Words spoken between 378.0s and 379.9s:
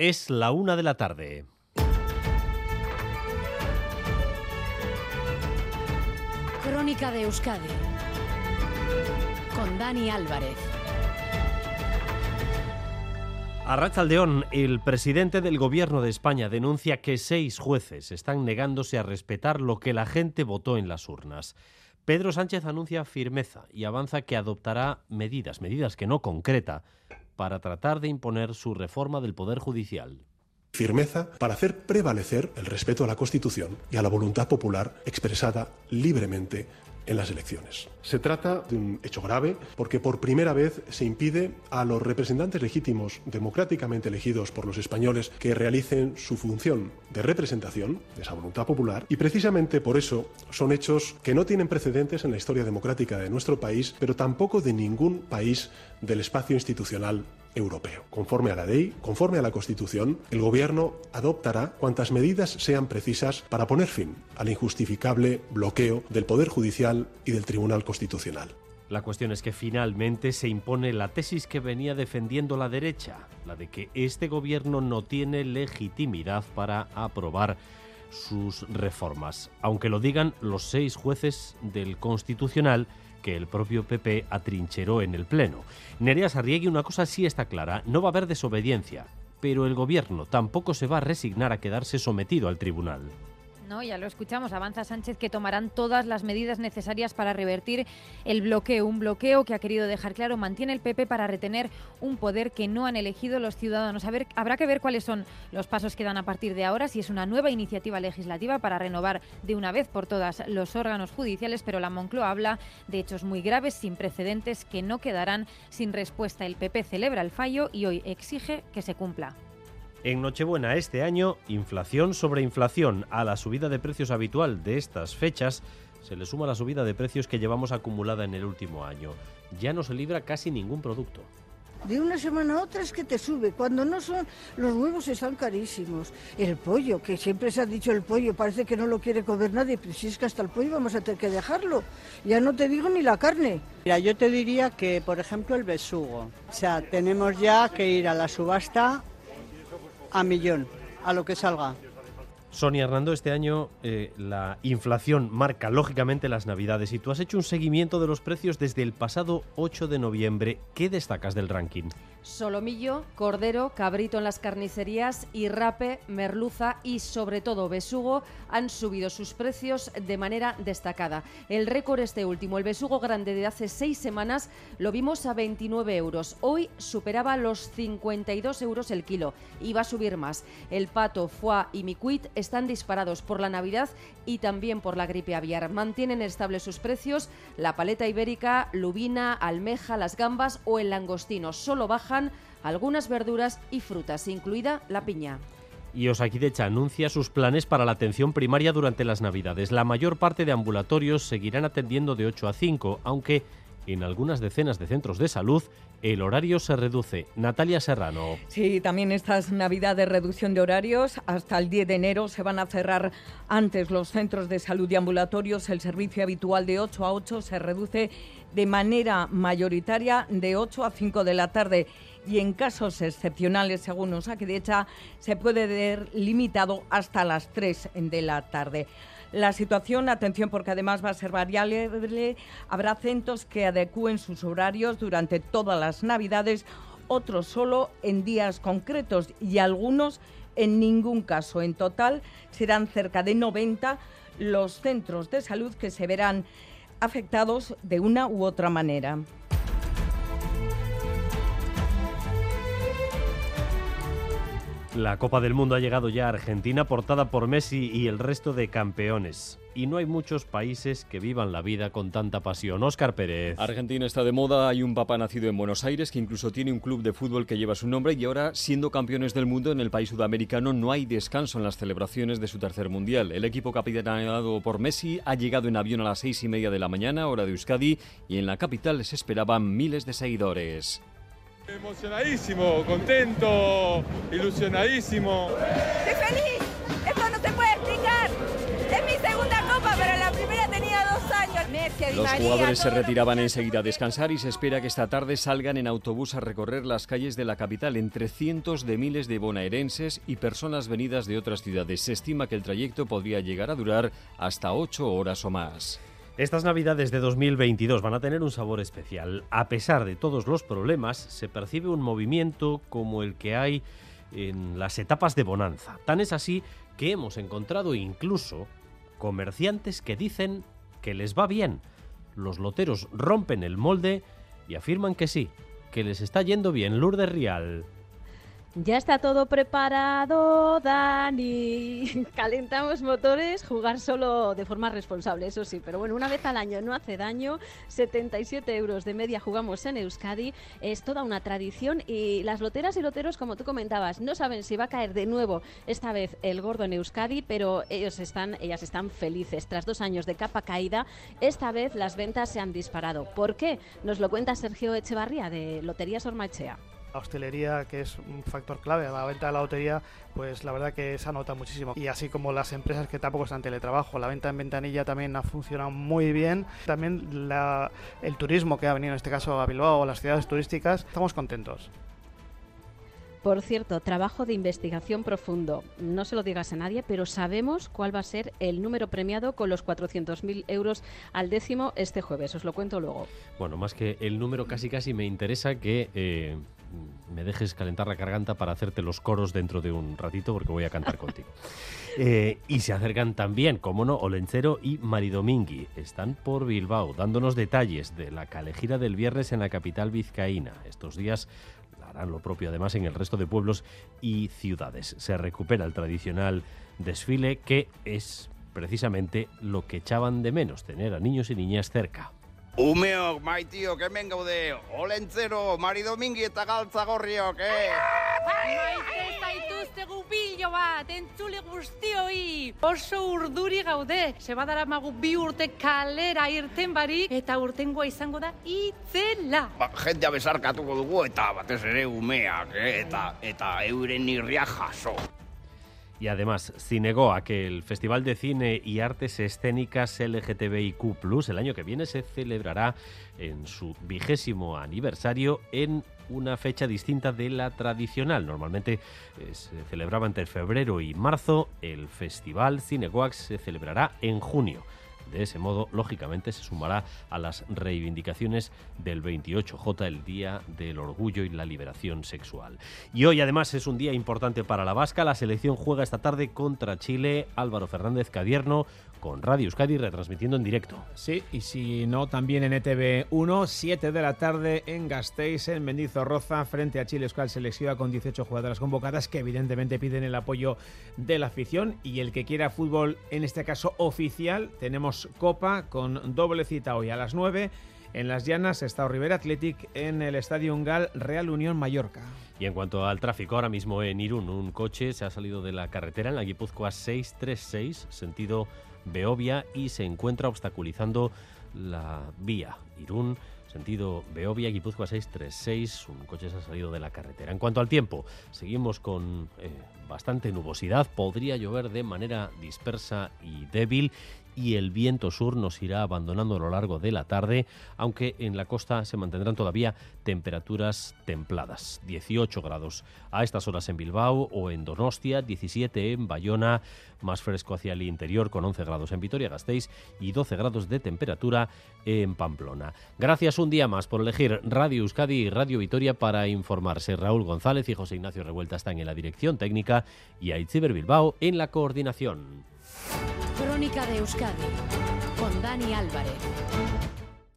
va a ser el número premiado con los